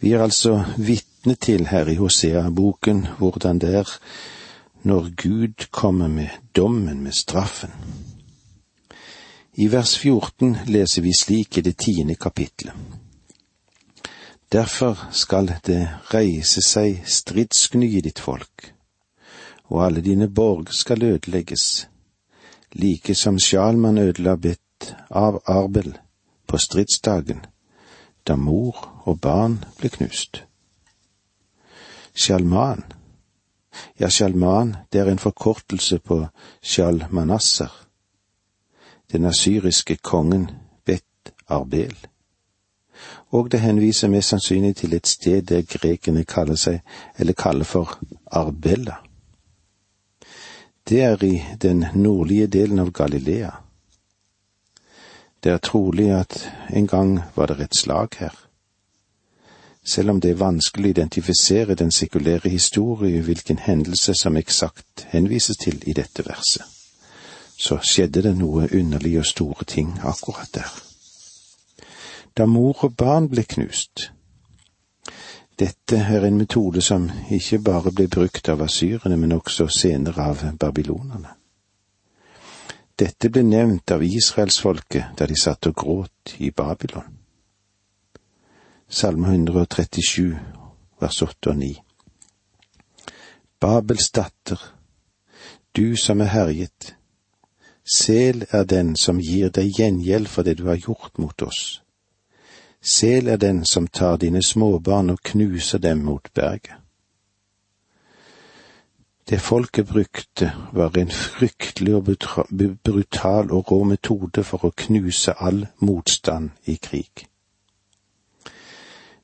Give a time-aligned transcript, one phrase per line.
[0.00, 3.98] Vi er altså vitne til her i Hosea-boken hvordan det er
[4.82, 7.70] når Gud kommer med dommen, med straffen.
[9.54, 12.72] I vers 14 leser vi slik i det tiende kapitlet.
[14.52, 18.74] Derfor skal det reise seg stridsgny i ditt folk,
[19.64, 21.88] og alle dine borg skal ødelegges,
[22.72, 25.96] like som Sjalman ødela bedt av Arbel
[26.46, 27.40] på stridsdagen,
[28.26, 30.42] da mor og barn ble knust.
[32.16, 32.82] Sjalman,
[34.00, 36.20] ja, Sjalman, det er en forkortelse på
[36.62, 37.72] Sjalmanasser,
[39.12, 40.50] den asyriske kongen
[40.84, 41.96] Bet Arbel
[43.30, 46.80] og det henviser mest sannsynlig til et sted der grekerne kaller seg,
[47.18, 49.00] eller kaller for Arbella.
[50.88, 53.50] Det er i den nordlige delen av Galilea.
[55.42, 56.38] Det er trolig at
[56.70, 58.45] en gang var det et slag her.
[59.86, 65.62] Selv om det er vanskelig å identifisere den sekulære historie hvilken hendelse som eksakt henvises
[65.62, 66.66] til i dette verset,
[67.58, 70.82] så skjedde det noe underlige og store ting akkurat der
[72.36, 74.10] da mor og barn ble knust.
[75.56, 80.44] Dette er en metode som ikke bare ble brukt av asyrene, men også senere av
[80.60, 81.32] babylonerne.
[82.96, 87.15] Dette ble nevnt av israelsfolket da de satt og gråt i Babylon.
[88.88, 90.38] Salme 137,
[91.00, 91.82] vers 8 og 9.
[93.60, 94.62] Babels datter,
[95.76, 96.92] du som er herjet,
[97.82, 101.82] sel er den som gir deg gjengjeld for det du har gjort mot oss.
[102.78, 106.78] Sel er den som tar dine småbarn og knuser dem mot berget.
[109.26, 112.04] Det folket brukte, var en fryktelig og
[112.84, 117.26] brutal og rå metode for å knuse all motstand i krig.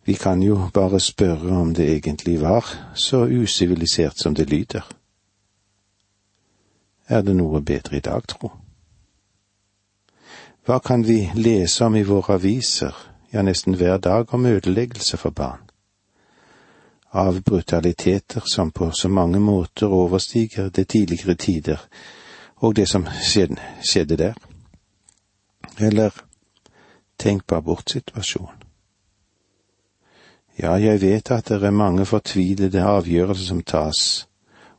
[0.04, 4.88] Vi kan jo bare spørre om det egentlig var så usivilisert som det lyder.
[7.08, 8.50] Er det noe bedre i dag, tro?
[10.66, 12.94] Hva kan vi lese om i våre aviser,
[13.32, 15.60] ja nesten hver dag om ødeleggelse for barn.
[17.12, 21.78] Av brutaliteter som på så mange måter overstiger det tidligere tider
[22.56, 24.34] og det som skjedde, der.
[25.78, 26.10] Eller
[27.18, 28.61] tenk på abortsituasjonen.
[30.62, 34.28] Ja, jeg vet at det er mange fortvilede avgjørelser som tas,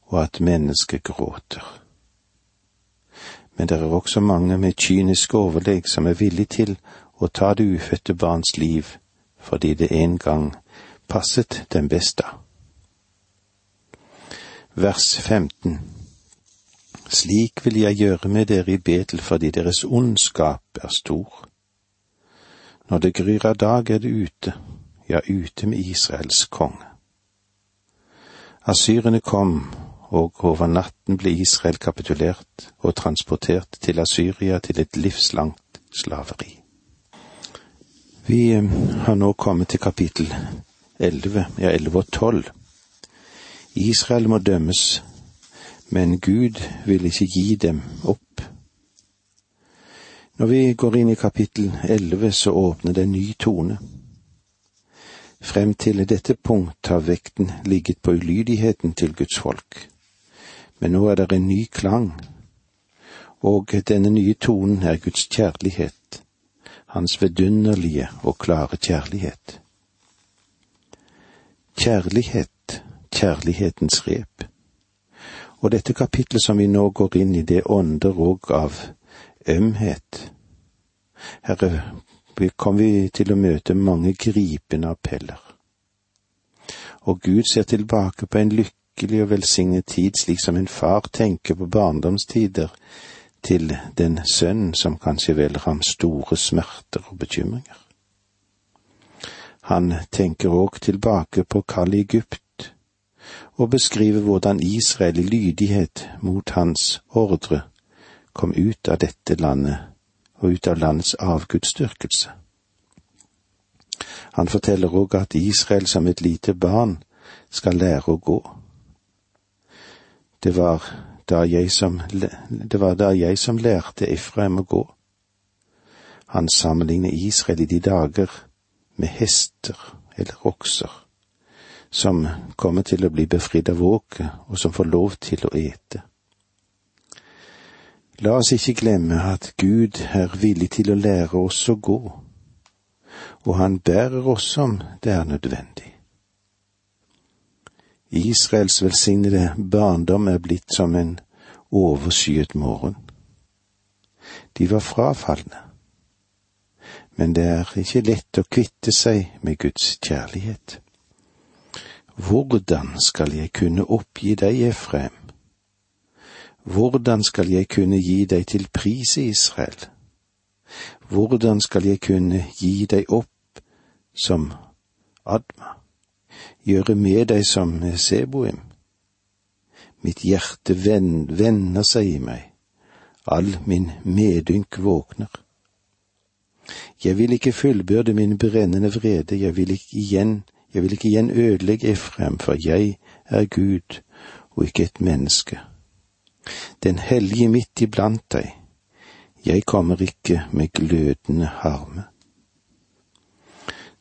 [0.07, 1.81] og at mennesket gråter.
[3.57, 6.77] Men det er også mange med kynisk overlegg som er villig til
[7.19, 8.95] å ta det ufødte barns liv
[9.43, 10.53] fordi det en gang
[11.07, 12.23] passet dem beste.
[14.75, 15.79] Vers 15
[17.09, 21.49] Slik vil jeg gjøre med dere i Betel fordi deres ondskap er stor.
[22.89, 24.53] Når det gryr av dag er det ute,
[25.09, 26.85] ja, ute med Israels konge.
[28.65, 29.73] Asyrene kom,
[30.09, 36.59] og over natten ble Israel kapitulert og transportert til Asyria til et livslangt slaveri.
[38.27, 38.63] Vi eh,
[39.05, 40.29] har nå kommet til kapittel
[40.99, 42.43] 11, ja 11 og 12.
[43.75, 45.03] Israel må dømmes,
[45.89, 48.41] men Gud vil ikke gi dem opp.
[50.37, 53.77] Når vi går inn i kapittel 11, så åpner det en ny tone.
[55.43, 59.89] Frem til dette punkt har vekten ligget på ulydigheten til Guds folk,
[60.79, 62.13] men nå er det en ny klang,
[63.43, 66.23] og denne nye tonen er Guds kjærlighet
[66.93, 69.61] hans vidunderlige og klare kjærlighet.
[71.77, 72.83] Kjærlighet,
[73.15, 74.43] kjærlighetens rep.
[75.59, 78.77] Og dette kapitlet som vi nå går inn i, det ånder òg av
[79.49, 80.19] ømhet.
[81.41, 81.81] Herre,
[82.57, 85.39] kom vi til å møte mange gripende appeller.
[87.01, 91.55] Og Gud ser tilbake på en lykkelig og velsignet tid, slik som en far tenker
[91.55, 92.71] på barndomstider,
[93.43, 97.75] til den sønnen som kanskje velger ham store smerter og bekymringer.
[99.67, 102.71] Han tenker òg tilbake på kallet Egypt
[103.55, 107.61] og beskriver hvordan Israel i lydighet mot hans ordre
[108.33, 109.92] kom ut av dette landet
[110.43, 112.31] og ut av landets avgudsdyrkelse.
[114.33, 116.97] Han forteller òg at Israel som et lite barn
[117.49, 118.39] skal lære å gå.
[120.43, 120.83] Det var
[121.29, 122.01] da jeg som,
[122.99, 124.83] da jeg som lærte Efraim å gå.
[126.33, 128.31] Han sammenligner Israel i de dager
[128.97, 129.77] med hester
[130.17, 130.91] eller okser,
[131.89, 132.25] som
[132.55, 136.01] kommer til å bli befridd av åket, og som får lov til å ete.
[138.23, 141.99] La oss ikke glemme at Gud er villig til å lære oss å gå.
[143.45, 145.95] og han bærer oss om det er nødvendig.
[148.09, 151.19] Israels velsignede barndom er blitt som en
[151.71, 152.95] overskyet morgen.
[154.57, 155.59] De var frafalne,
[157.15, 160.79] men det er ikke lett å kvitte seg med Guds kjærlighet.
[162.15, 165.22] Hvordan skal jeg kunne oppgi deg, Efrem?
[166.63, 169.87] Hvordan skal jeg kunne gi deg til pris i Israel?
[171.09, 173.61] Hvordan skal jeg kunne gi deg opp
[174.15, 174.51] som
[175.25, 175.75] Adma,
[176.63, 178.61] gjøre med deg som Seboim?
[180.03, 182.47] Mitt hjerte vender seg i meg,
[183.27, 185.31] all min medynk våkner.
[187.03, 190.43] Jeg vil ikke fullbyrde min brennende vrede, jeg vil ikke igjen,
[190.73, 193.99] jeg vil ikke igjen ødelegge Efrem, for jeg er Gud
[194.55, 195.59] og ikke et menneske.
[196.83, 198.49] Den hellige midt iblant deg,
[199.45, 202.03] jeg kommer ikke med glødende harme.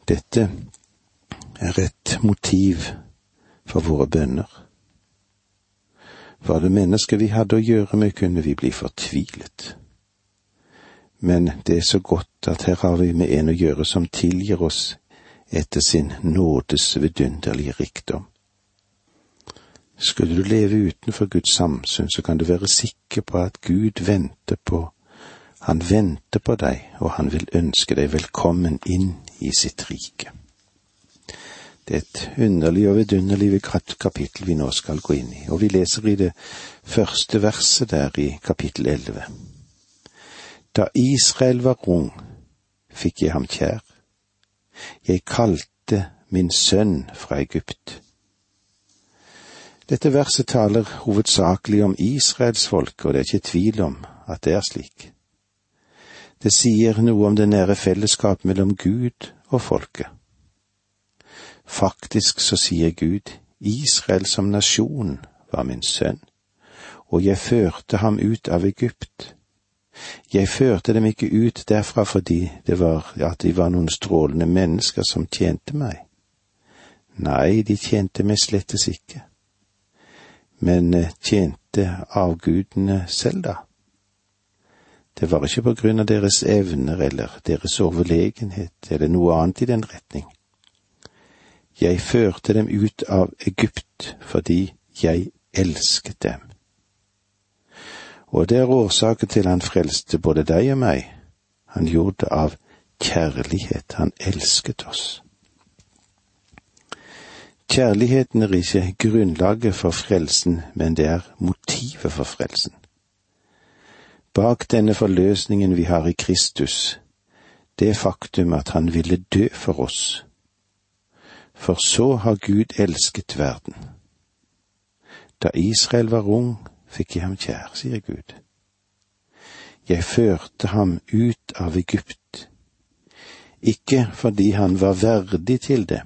[0.09, 0.51] Dette
[1.61, 2.77] er et motiv
[3.67, 4.67] for våre bønner.
[6.47, 9.77] Var det mennesker vi hadde å gjøre med, kunne vi bli fortvilet.
[11.23, 14.63] Men det er så godt at her har vi med en å gjøre som tilgir
[14.63, 14.97] oss
[15.53, 18.27] etter sin nådes vidunderlige rikdom.
[19.99, 24.57] Skulle du leve utenfor Guds samsyn, så kan du være sikker på at Gud venter
[24.65, 24.93] på
[25.63, 30.33] han venter på deg, og han vil ønske deg velkommen inn i sitt rike.
[31.87, 35.69] Det er et underlig og vidunderlig kapittel vi nå skal gå inn i, og vi
[35.71, 36.33] leser i det
[36.83, 39.29] første verset der i kapittel elleve.
[40.75, 42.11] Da Israel var ung,
[42.91, 43.83] fikk jeg ham kjær.
[45.07, 48.02] Jeg kalte min sønn fra Egypt.
[49.93, 53.97] Dette verset taler hovedsakelig om Israels folk, og det er ikke tvil om
[54.27, 55.11] at det er slik.
[56.43, 60.07] Det sier noe om det nære fellesskap mellom Gud og folket.
[61.67, 65.19] Faktisk så sier Gud, Israel som nasjon
[65.53, 66.23] var min sønn,
[67.13, 69.35] og jeg førte ham ut av Egypt.
[70.33, 75.05] Jeg førte dem ikke ut derfra fordi det var, at de var noen strålende mennesker
[75.05, 76.01] som tjente meg.
[77.21, 79.21] Nei, de tjente meg slettes ikke,
[80.63, 83.55] men eh, tjente avgudene selv, da.
[85.21, 89.69] Det var ikke på grunn av deres evner eller deres overlegenhet eller noe annet i
[89.69, 90.25] den retning.
[91.81, 94.73] Jeg førte dem ut av Egypt fordi
[95.03, 96.41] jeg elsket dem.
[98.33, 101.05] Og det er årsaken til han frelste både deg og meg.
[101.77, 102.57] Han gjorde det av
[103.03, 103.99] kjærlighet.
[103.99, 105.23] Han elsket oss.
[107.73, 112.73] Kjærligheten er ikke grunnlaget for frelsen, men det er motivet for frelsen.
[114.35, 117.01] Bak denne forløsningen vi har i Kristus,
[117.79, 120.27] det faktum at han ville dø for oss.
[121.55, 123.75] For så har Gud elsket verden.
[125.43, 128.37] Da Israel var ung, fikk jeg ham kjær, sier Gud.
[129.89, 132.49] Jeg førte ham ut av Egypt,
[133.63, 136.03] ikke fordi han var verdig til det,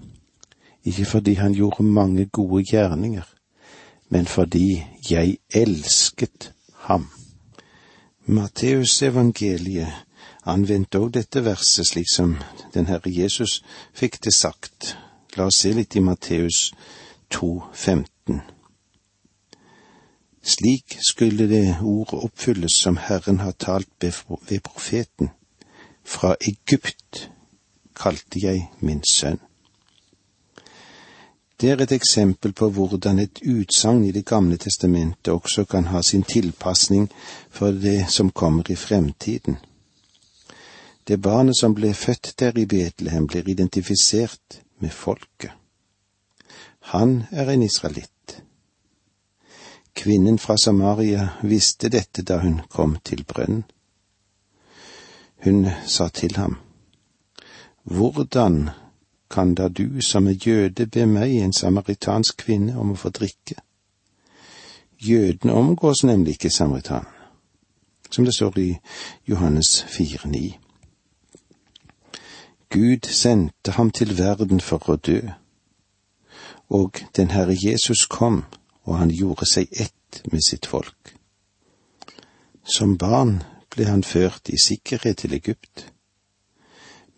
[0.87, 3.23] ikke fordi han gjorde mange gode gjerninger,
[4.09, 7.09] men fordi jeg elsket ham.
[8.27, 9.88] Matteusevangeliet
[10.47, 12.37] anvendte òg dette verset slik som
[12.75, 13.62] den Herre Jesus
[13.94, 14.94] fikk det sagt.
[15.37, 16.71] La oss se litt i Matteus
[17.35, 18.38] 2,15.
[20.47, 25.31] Slik skulle det ordet oppfylles som Herren har talt ved profeten.
[26.05, 27.31] Fra Egypt
[27.95, 29.43] kalte jeg min sønn.
[31.60, 36.02] Det er et eksempel på hvordan et utsagn i Det gamle testamentet også kan ha
[36.02, 37.08] sin tilpasning
[37.50, 39.56] for det som kommer i fremtiden.
[41.08, 45.50] Det barnet som ble født der i Betlehem, blir identifisert med folket.
[46.80, 48.42] Han er en israelitt.
[49.94, 53.64] Kvinnen fra Samaria visste dette da hun kom til brønnen.
[55.44, 56.56] Hun sa til ham,
[57.84, 58.70] Hvordan
[59.30, 63.59] kan da du som er jøde be meg, en samaritansk kvinne, om å få drikke?
[64.99, 67.11] Jødene omgås nemlig ikke samaritanen»,
[68.11, 68.68] som det står i
[69.28, 70.59] Johannes 4,9.
[72.71, 75.21] Gud sendte ham til verden for å dø,
[76.68, 78.45] og den Herre Jesus kom,
[78.85, 81.14] og han gjorde seg ett med sitt folk.
[82.64, 85.90] Som barn ble han ført i sikkerhet til Egypt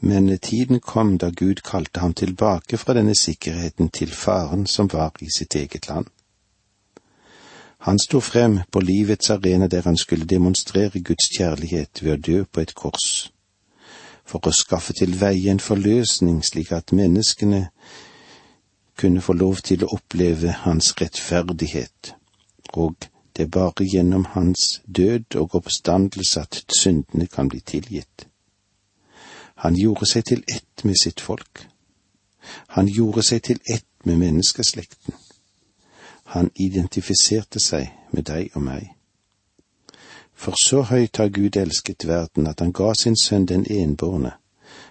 [0.01, 5.13] men tiden kom da Gud kalte ham tilbake fra denne sikkerheten til faren som var
[5.21, 6.07] i sitt eget land.
[7.79, 12.45] Han sto frem på livets arena der han skulle demonstrere Guds kjærlighet ved å dø
[12.45, 13.33] på et kors.
[14.29, 17.69] for å skaffe til veie en forløsning slik at menneskene
[19.01, 22.13] kunne få lov til å oppleve hans rettferdighet,
[22.75, 28.28] og det er bare gjennom hans død og oppstandelse at syndene kan bli tilgitt.
[29.65, 31.67] Han gjorde seg til ett med sitt folk.
[32.77, 35.15] Han gjorde seg til ett med menneskeslekten.
[36.35, 38.93] Han identifiserte seg med deg og meg.
[40.39, 44.37] For så høyt har Gud elsket verden at han ga sin sønn den enbårne,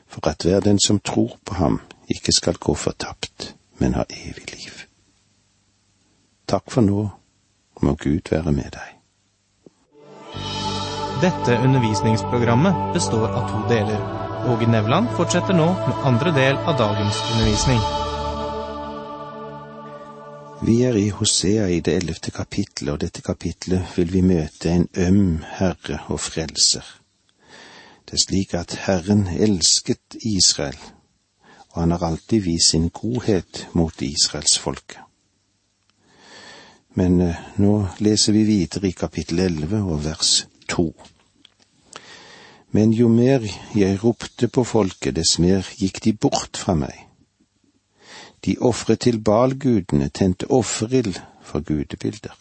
[0.08, 4.52] for at hver den som tror på ham, ikke skal gå fortapt, men ha evig
[4.52, 4.84] liv.
[6.48, 7.08] Takk for nå,
[7.82, 8.94] må Gud være med deg.
[11.24, 14.17] Dette undervisningsprogrammet består av to deler.
[14.48, 17.82] Åge Nevland fortsetter nå med andre del av dagens undervisning.
[20.62, 24.88] Vi er i Hosea i det ellevte kapittelet, og dette kapittelet vil vi møte en
[24.96, 26.86] øm Herre og Frelser.
[28.08, 30.80] Det er slik at Herren elsket Israel,
[31.74, 35.04] og han har alltid vist sin godhet mot israelsfolket.
[36.96, 40.88] Men eh, nå leser vi videre i kapittel elleve og vers to.
[42.78, 43.42] Men jo mer
[43.74, 46.94] jeg ropte på folket, dess mer gikk de bort fra meg.
[48.46, 52.36] De ofret til balgudene, tente offerild for gudebilder.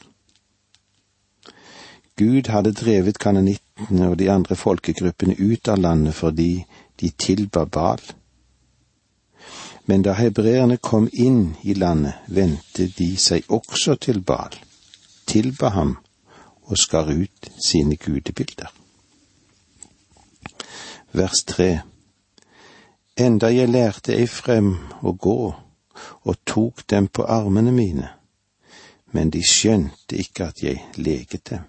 [2.21, 6.50] Gud hadde drevet kanonittene og de andre folkegruppene ut av landet fordi
[7.00, 8.05] de tilba Bal.
[9.88, 14.57] Men da hebreerne kom inn i landet, vendte de seg også til Bal,
[15.25, 15.97] tilba ham
[16.66, 18.69] og skar ut sine gudebilder.
[21.12, 21.80] Vers tre
[23.16, 25.40] Enda jeg lærte Eifrem å gå
[26.26, 28.10] og tok dem på armene mine,
[29.16, 31.62] men de skjønte ikke at jeg leget dem.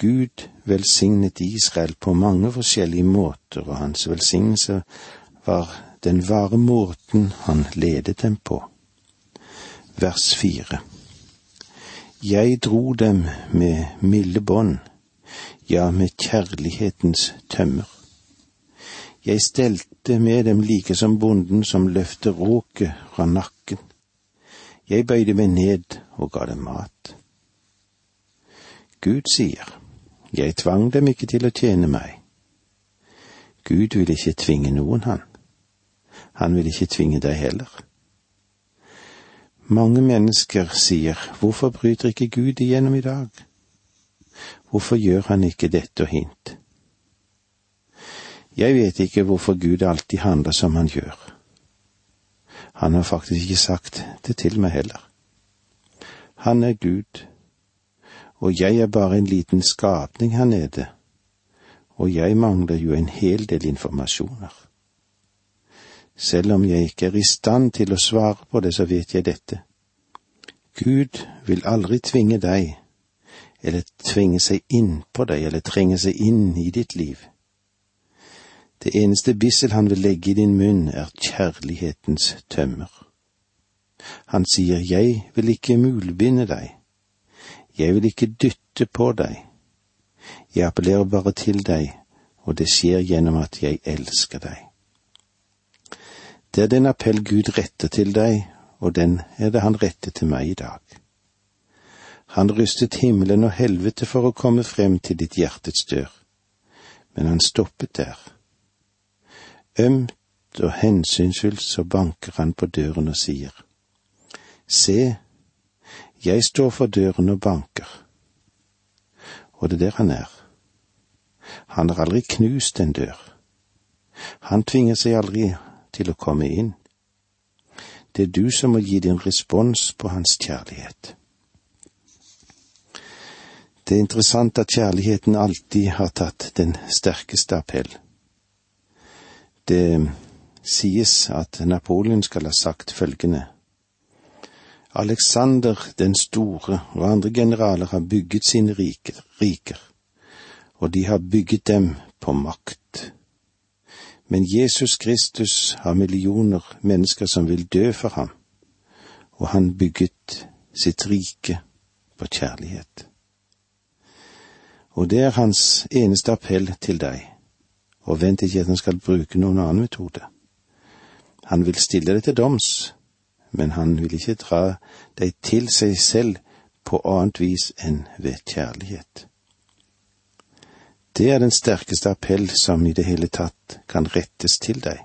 [0.00, 4.80] Gud velsignet Israel på mange forskjellige måter, og hans velsignelse
[5.46, 5.68] var
[6.04, 8.62] den vare måten han ledet dem på.
[10.00, 10.80] Vers fire.
[12.22, 14.78] Jeg dro dem med milde bånd,
[15.70, 17.88] ja, med kjærlighetens tømmer.
[19.24, 23.78] Jeg stelte med dem like som bonden som løfter råket fra nakken.
[24.88, 27.16] Jeg bøyde meg ned og ga dem mat.
[29.00, 29.80] Gud sier,
[30.32, 32.20] jeg tvang dem ikke til å tjene meg.
[33.64, 35.24] Gud vil ikke tvinge noen, han.
[36.40, 37.70] Han vil ikke tvinge deg heller.
[39.66, 43.28] Mange mennesker sier, hvorfor bryter ikke Gud igjennom i dag?
[44.74, 46.56] Hvorfor gjør han ikke dette og hint?
[48.56, 51.14] Jeg vet ikke hvorfor Gud alltid handler som han gjør.
[52.74, 54.98] Han har faktisk ikke sagt det til meg heller.
[56.34, 57.22] Han er Gud,
[58.42, 60.86] og jeg er bare en liten skapning her nede,
[61.94, 64.54] og jeg mangler jo en hel del informasjoner.
[66.16, 69.24] Selv om jeg ikke er i stand til å svare på det, så vet jeg
[69.24, 69.62] dette.
[70.84, 72.74] Gud vil aldri tvinge deg,
[73.64, 77.22] eller tvinge seg inn på deg, eller trenge seg inn i ditt liv.
[78.84, 82.92] Det eneste bissel han vil legge i din munn, er kjærlighetens tømmer.
[84.26, 86.74] Han sier, Jeg vil ikke mulbinde deg,
[87.78, 89.40] jeg vil ikke dytte på deg,
[90.54, 91.88] jeg appellerer bare til deg,
[92.44, 94.60] og det skjer gjennom at jeg elsker deg.
[96.54, 98.44] Det er den appell Gud retter til deg,
[98.78, 101.03] og den er det han retter til meg i dag.
[102.34, 106.10] Han rystet himmelen og helvete for å komme frem til ditt hjertets dør,
[107.14, 108.18] men han stoppet der
[109.78, 113.54] Ømt og hensynsfullt så banker han på døren og sier,
[114.66, 115.16] Se,
[116.24, 117.88] jeg står for døren og banker.
[119.52, 120.30] Og det er der han er.
[121.66, 123.18] Han har aldri knust en dør.
[124.50, 125.50] Han tvinger seg aldri
[125.92, 126.72] til å komme inn.
[128.16, 131.14] Det er du som må gi din respons på hans kjærlighet.
[133.88, 137.90] Det er interessant at kjærligheten alltid har tatt den sterkeste appell.
[139.68, 140.10] Det
[140.64, 143.44] sies at Napoleon skal ha sagt følgende.
[144.94, 149.80] Alexander den store og andre generaler har bygget sine riker, riker,
[150.74, 153.12] og de har bygget dem på makt.
[154.28, 158.30] Men Jesus Kristus har millioner mennesker som vil dø for ham,
[159.32, 161.58] og han bygget sitt rike
[162.18, 163.13] på kjærlighet.
[164.94, 167.34] Og det er hans eneste appell til deg
[168.04, 170.20] og vent ikke at han skal bruke noen annen metode.
[171.48, 172.94] Han vil stille deg til doms,
[173.50, 174.62] men han vil ikke dra
[175.18, 176.40] deg til seg selv
[176.84, 179.26] på annet vis enn ved kjærlighet.
[181.16, 184.98] Det er den sterkeste appell som i det hele tatt kan rettes til deg.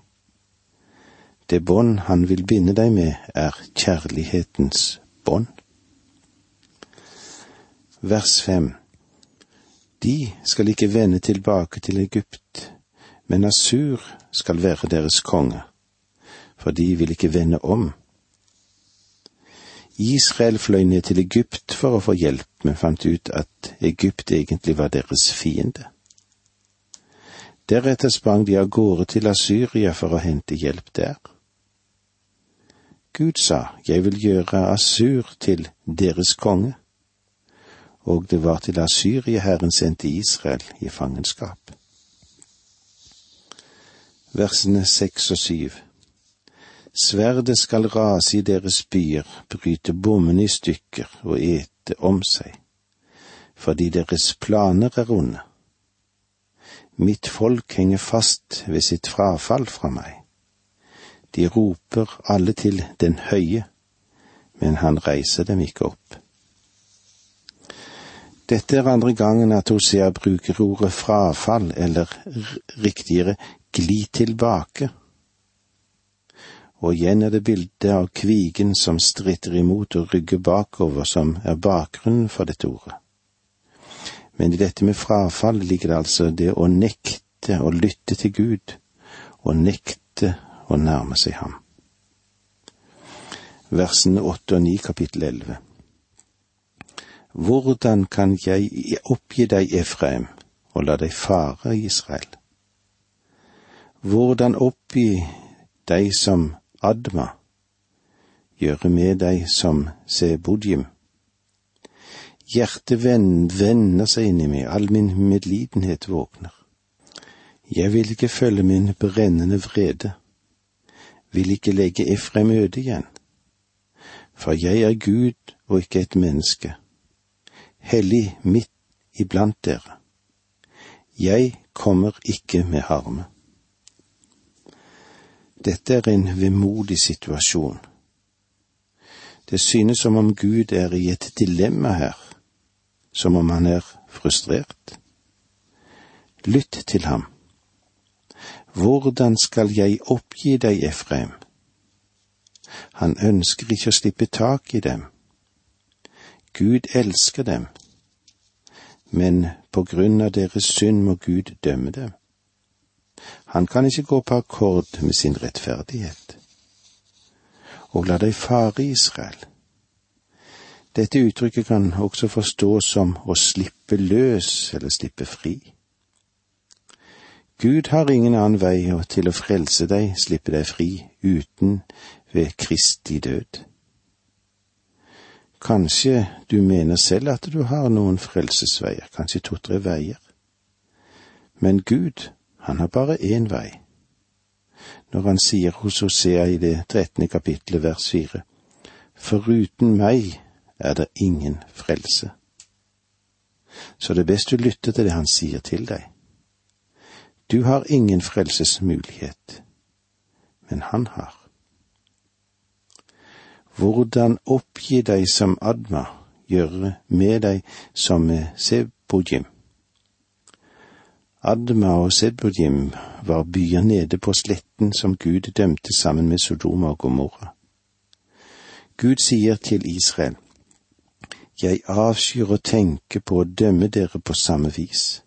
[1.50, 5.48] Det bånd han vil binde deg med, er kjærlighetens bånd.
[8.02, 8.74] Vers fem
[10.04, 12.74] De skal ikke vende tilbake til Egypt,
[13.28, 14.02] men Asur
[14.32, 15.62] skal være deres konge,
[16.58, 17.92] for de vil ikke vende om.
[19.98, 24.78] Israel fløy ned til Egypt for å få hjelp, men fant ut at Egypt egentlig
[24.78, 25.84] var deres fiende.
[27.70, 31.20] Deretter sprang de av gårde til Asyria for å hente hjelp der.
[33.14, 36.78] Gud sa, Jeg vil gjøre Asur til deres konge
[38.06, 41.72] og det var til Asyrieherren sendte Israel i fangenskap.
[44.34, 45.70] Versene seks og syv
[47.04, 52.56] Sverdet skal rase i deres byer, bryte bommene i stykker og ete om seg,
[53.56, 55.40] fordi deres planer er onde.
[56.98, 60.18] Mitt folk henger fast ved sitt frafall fra meg.
[61.36, 63.64] De roper alle til den høye,
[64.60, 66.20] men han reiser dem ikke opp.
[68.50, 72.10] Dette er andre gangen at Hosea bruker ordet frafall, eller
[72.82, 73.36] riktigere
[73.78, 74.90] gli tilbake.
[76.82, 81.62] Og igjen er det bildet av kvigen som stritter imot og rygger bakover, som er
[81.62, 82.98] bakgrunnen for dette ordet.
[84.40, 88.78] Men i dette med frafall ligger det altså det å nekte å lytte til Gud,
[89.46, 90.34] og nekte
[90.74, 91.60] å nærme seg ham.
[93.70, 95.62] Versene åtte og ni kapittel elleve.
[97.34, 98.70] Hvordan kan jeg
[99.06, 100.26] oppgi deg, Efraim,
[100.74, 102.26] og la deg fare, Israel?
[104.02, 105.22] Hvordan oppgi
[105.88, 107.28] deg som Adma,
[108.58, 110.88] gjøre med deg som Sebudjim?
[112.50, 116.56] Hjertet vender seg inni meg, all min medlidenhet våkner.
[117.70, 120.16] Jeg vil ikke følge min brennende vrede,
[121.32, 123.06] vil ikke legge Efraim øde igjen,
[124.34, 126.74] for jeg er Gud og ikke et menneske
[127.80, 128.72] hellig midt
[129.20, 130.00] iblant dere.
[131.20, 133.26] Jeg kommer ikke med harme.
[135.66, 137.80] Dette er en vemodig situasjon.
[139.50, 142.16] Det synes som om Gud er i et dilemma her,
[143.14, 145.00] som om han er frustrert.
[146.46, 147.26] Lytt til ham.
[148.74, 151.32] Hvordan skal jeg oppgi deg, Efraim?
[152.94, 155.10] Han ønsker ikke å slippe tak i dem.
[156.54, 157.68] Gud elsker dem,
[159.12, 162.12] men på grunn av deres synd må Gud dømme dem.
[163.46, 166.38] Han kan ikke gå på akkord med sin rettferdighet.
[167.90, 169.46] Og la deg fare, Israel.
[170.96, 175.74] Dette uttrykket kan også forstås som å slippe løs eller slippe fri.
[177.62, 180.90] Gud har ingen annen vei til å frelse deg, slippe deg fri,
[181.24, 181.82] uten
[182.34, 183.69] ved Kristi død.
[185.62, 190.20] Kanskje du mener selv at du har noen frelsesveier, kanskje to-tre veier.
[191.60, 193.82] Men Gud, han har bare én vei.
[195.14, 198.42] Når han sier hos Hosea i det trettende kapittelet vers fire,
[199.16, 200.40] foruten meg
[200.80, 202.32] er det ingen frelse.
[203.98, 206.08] Så det er best du lytter til det han sier til deg.
[207.52, 209.64] Du har ingen frelsesmulighet,
[210.70, 211.39] men han har.
[213.80, 216.02] Hvordan oppgi deg som Adma,
[216.52, 217.62] gjøre med deg
[217.96, 218.26] som
[218.60, 219.46] Sebojim.
[221.42, 222.90] Adma og Sebojim
[223.24, 227.54] var byer nede på sletten som Gud dømte sammen med Sodoma og Gomorra.
[228.98, 230.36] Gud sier til Israel,
[231.62, 235.24] Jeg avskyr å tenke på å dømme dere på samme vis.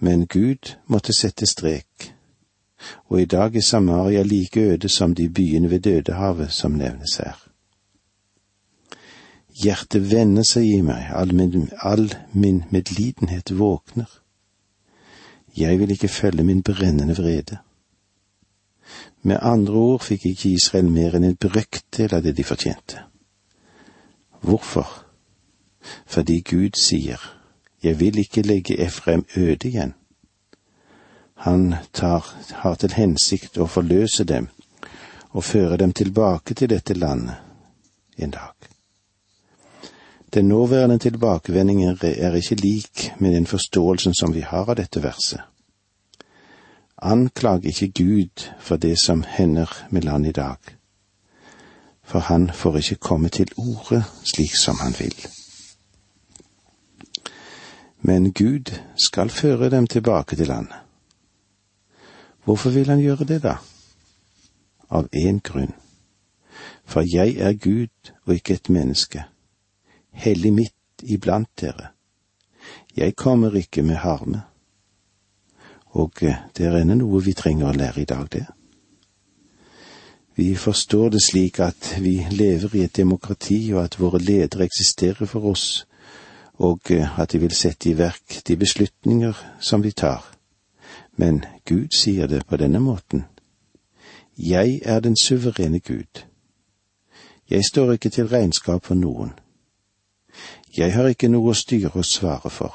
[0.00, 2.17] Men Gud måtte sette strek
[3.08, 7.48] og i dag er Samaria like øde som de byene ved Dødehavet som nevnes her.
[9.62, 14.06] Hjertet vender seg i meg, all min, all min medlidenhet våkner.
[15.56, 17.58] Jeg vil ikke følge min brennende vrede.
[19.22, 23.02] Med andre ord fikk ikke Israel mer enn en brøkdel av det de fortjente.
[24.40, 24.86] Hvorfor?
[26.06, 27.18] Fordi Gud sier,
[27.82, 29.97] jeg vil ikke legge Efraim øde igjen.
[31.40, 34.48] Han tar, har til hensikt å forløse dem
[35.30, 37.36] og føre dem tilbake til dette landet
[38.18, 38.68] en dag.
[40.34, 45.40] Den nåværende tilbakevendingen er ikke lik med den forståelsen som vi har av dette verset.
[46.98, 50.58] Anklag ikke Gud for det som hender med landet i dag,
[52.02, 55.14] for han får ikke komme til orde slik som han vil.
[58.00, 58.74] Men Gud
[59.06, 60.87] skal føre dem tilbake til landet.
[62.48, 63.58] Hvorfor vil han gjøre det, da?
[64.88, 65.74] Av én grunn.
[66.88, 69.24] For jeg er Gud og ikke et menneske,
[70.16, 71.90] hellig midt iblant dere.
[72.96, 74.40] Jeg kommer ikke med harme.
[76.00, 78.46] Og eh, det er ennå noe vi trenger å lære i dag, det.
[80.40, 85.28] Vi forstår det slik at vi lever i et demokrati, og at våre ledere eksisterer
[85.28, 85.84] for oss,
[86.64, 90.37] og eh, at de vil sette i verk de beslutninger som vi tar.
[91.18, 93.24] Men Gud sier det på denne måten.
[94.38, 96.22] Jeg er den suverene Gud.
[97.50, 99.32] Jeg står ikke til regnskap for noen.
[100.76, 102.74] Jeg har ikke noe å styre og svare for,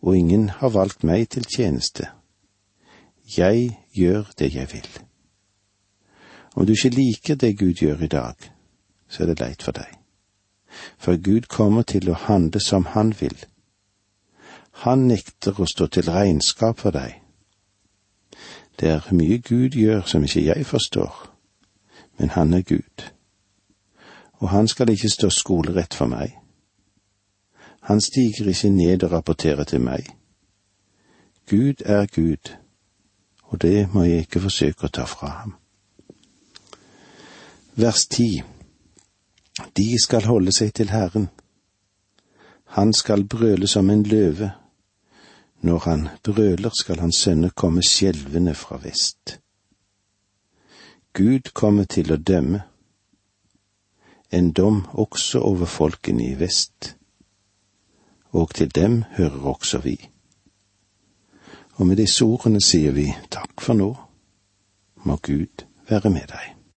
[0.00, 2.08] og ingen har valgt meg til tjeneste.
[3.36, 4.88] Jeg gjør det jeg vil.
[6.54, 8.34] Om du ikke liker det Gud gjør i dag,
[9.08, 9.92] så er det leit for deg.
[10.96, 13.36] For Gud kommer til å handle som Han vil.
[14.86, 17.25] Han nekter å stå til regnskap for deg.
[18.80, 21.36] Det er mye Gud gjør som ikke jeg forstår,
[22.18, 23.16] men Han er Gud
[24.38, 26.36] og han skal ikke stå skolerett for meg.
[27.80, 30.06] Han stiger ikke ned og rapporterer til meg.
[31.50, 32.52] Gud er Gud,
[33.42, 35.54] og det må jeg ikke forsøke å ta fra ham.
[37.76, 38.42] Vers ti
[39.76, 41.28] De skal holde seg til Herren.
[42.76, 44.50] Han skal brøle som en løve.
[45.60, 49.40] Når han brøler, skal hans sønner komme skjelvende fra vest.
[51.12, 52.62] Gud kommer til å dømme
[54.30, 56.96] en dom også over folkene i vest,
[58.36, 59.96] og til dem hører også vi.
[61.76, 63.88] Og med disse ordene sier vi takk for nå,
[65.04, 66.55] må Gud være med deg.